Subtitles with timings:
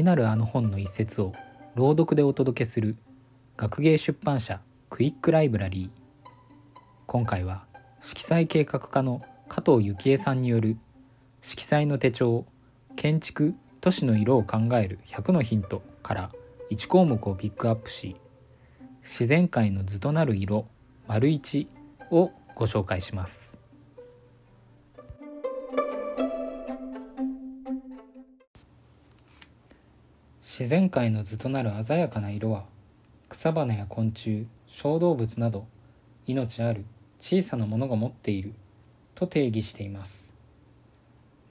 [0.00, 1.34] になるあの本の一節を
[1.74, 2.96] 朗読でお届けする
[3.58, 6.30] 学芸出版社クイックライブラリー。
[7.06, 7.66] 今回は
[8.00, 10.78] 色彩計画課の加藤幸恵さんによる
[11.42, 12.46] 色彩の手帳
[12.96, 16.30] 建築都市の色を考える100のヒントから
[16.70, 18.16] 1項目をピックアップし
[19.02, 20.66] 自然界の図となる色
[21.08, 21.66] 丸1
[22.10, 23.58] をご紹介します。
[30.40, 32.64] 自然界の図となる鮮やかな色は
[33.28, 35.66] 草花や昆虫小動物など
[36.26, 36.86] 命ある
[37.18, 38.54] 小さなものが持っている
[39.14, 40.32] と定義しています。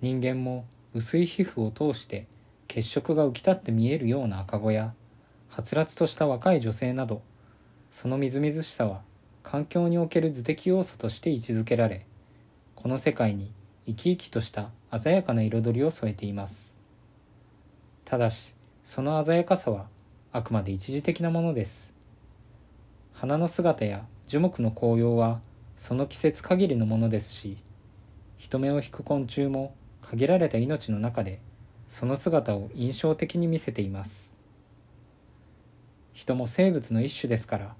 [0.01, 2.25] 人間も薄い皮膚を通して
[2.67, 4.93] 血色が浮き立って見えるような赤子や
[5.49, 7.21] はつらつとした若い女性など
[7.91, 9.01] そのみずみずしさは
[9.43, 12.07] 環境における図的要素として位置づけられ
[12.73, 13.51] この世界に
[13.85, 16.75] 生き生きとした鮮やかな彩りを添えています。
[18.05, 18.55] ただし
[18.91, 19.85] その鮮やかさは
[20.31, 21.93] あくまで一時的なものです。
[23.13, 25.41] 花の姿や樹木の紅葉は
[25.77, 27.59] その季節限りのものですし
[28.39, 31.39] 人目を引く昆虫も限られた命の中で
[31.87, 34.33] その姿を印象的に見せています。
[36.13, 37.75] 人も生物の一種ですから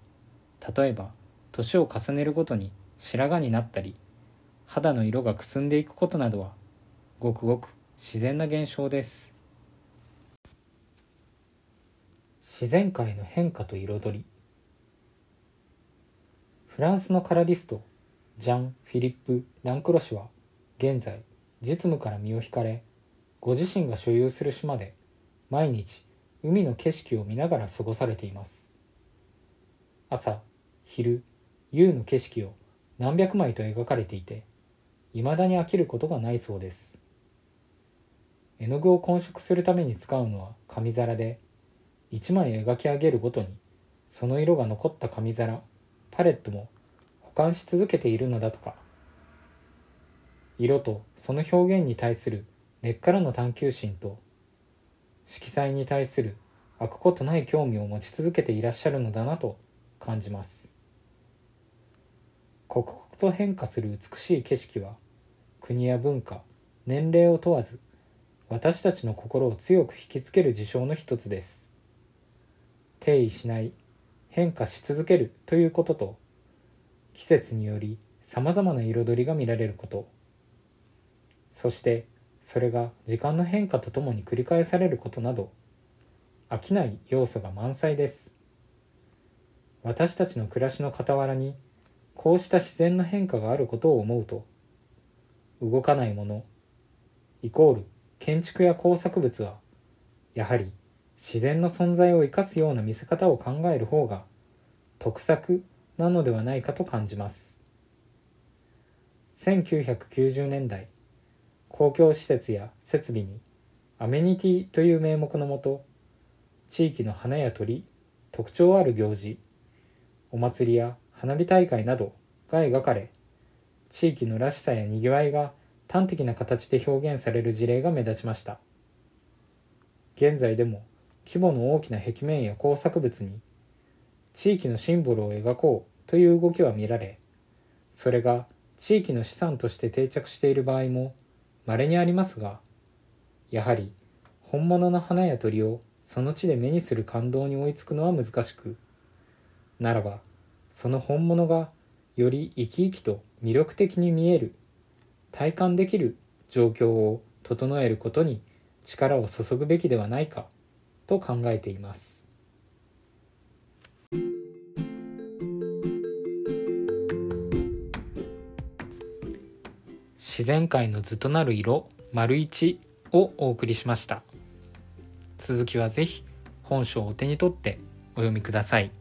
[0.78, 1.10] 例えば
[1.52, 3.96] 年を重ねるごとに白髪になったり
[4.68, 6.52] 肌の色がくすんでいくことなどは
[7.20, 9.39] ごくごく自然な現象です。
[12.62, 14.26] 自然界の変化と彩り。
[16.68, 17.82] フランスのカラリスト
[18.38, 20.28] ジャン・フィリップ・ランクロ氏は
[20.78, 21.24] 現在
[21.62, 22.84] 実務から身を引かれ
[23.40, 24.94] ご自身が所有する島で
[25.50, 26.06] 毎日
[26.44, 28.74] 海の景色を見ながら過ごされています。
[30.10, 30.42] 朝
[30.84, 31.24] 昼
[31.72, 32.56] 夕の景色を
[32.98, 34.44] 何百枚と描かれていて
[35.14, 37.00] いまだに飽きることがないそうです。
[38.60, 41.40] 絵の具を混色するために使うのは紙皿で
[42.12, 43.48] 1枚描き上げるごとに
[44.08, 45.62] その色が残った紙皿
[46.12, 46.70] パレットも
[47.22, 48.76] 保管し続けているのだとか。
[50.58, 52.46] 色とその表現に対する
[52.82, 54.20] 根っからの探求心と
[55.26, 56.36] 色彩に対する
[56.80, 59.58] 飽くことない興味を持ち続けていらっしゃるのだなと
[60.00, 60.70] 感じます。
[62.68, 64.96] 刻々と変化する美しい景色は
[65.62, 66.42] 国や文化
[66.86, 67.80] 年齢を問わず
[68.50, 71.69] 私たちの心を強く引きつける事象の一つです。
[73.00, 73.74] 定位しない
[74.30, 76.20] 変化し続けるということと
[77.14, 80.08] 季節によりさまざまな彩りが見られること。
[81.52, 82.08] そして
[82.42, 85.52] それが時間の変化とともに繰り返されることなど
[86.50, 88.34] 飽きない要素が満載です。
[89.84, 91.56] 私たちの暮らしの傍らに
[92.16, 94.46] こうした自然の変化があることを思うと
[95.62, 96.44] 動かないもの
[97.42, 97.86] イコール
[98.20, 99.58] 建築や工作物は
[100.34, 100.72] やはり
[101.20, 104.24] 自然の存在を生かすような見せ方を考える方が
[105.00, 105.66] 得策
[105.98, 107.60] なのではないかと感じます。
[109.34, 110.88] 1990年代
[111.68, 113.42] 公共施設や設備に
[113.98, 115.84] アメニティという名目のもと
[116.70, 117.84] 地域の花や鳥
[118.32, 119.40] 特徴ある行事
[120.32, 122.14] お祭りや花火大会など
[122.50, 123.12] が描かれ
[123.90, 125.52] 地域のらしさやにぎわいが
[125.92, 128.60] 端的な形で表現される事例が目立ちました。
[130.16, 130.84] 現在でも
[131.32, 133.40] 規模の大きな壁面や工作物に
[134.34, 137.20] 地域のシンボルを描こうという動きは見られ
[137.94, 138.48] それが
[138.80, 141.14] 地域の資産として定着している場合も
[141.68, 142.60] 稀にありますが
[143.52, 143.92] やはり
[144.42, 148.76] 本物の花や鳥をその地で目にする感動に追いつくのは難しく
[149.80, 150.22] ならば
[150.72, 151.70] その本物が
[152.16, 154.56] より生き生きと魅力的に見える
[155.32, 156.18] 体感できる
[156.50, 158.42] 状況を整えることに
[158.84, 160.48] 力を注ぐべきではないか。
[161.10, 162.28] と考えています。
[170.20, 172.80] 自然界の図となる色丸一
[173.12, 174.22] をお送りしました。
[175.40, 176.24] 続きはぜひ
[176.62, 177.80] 本書をお手に取って
[178.14, 178.92] お読みください。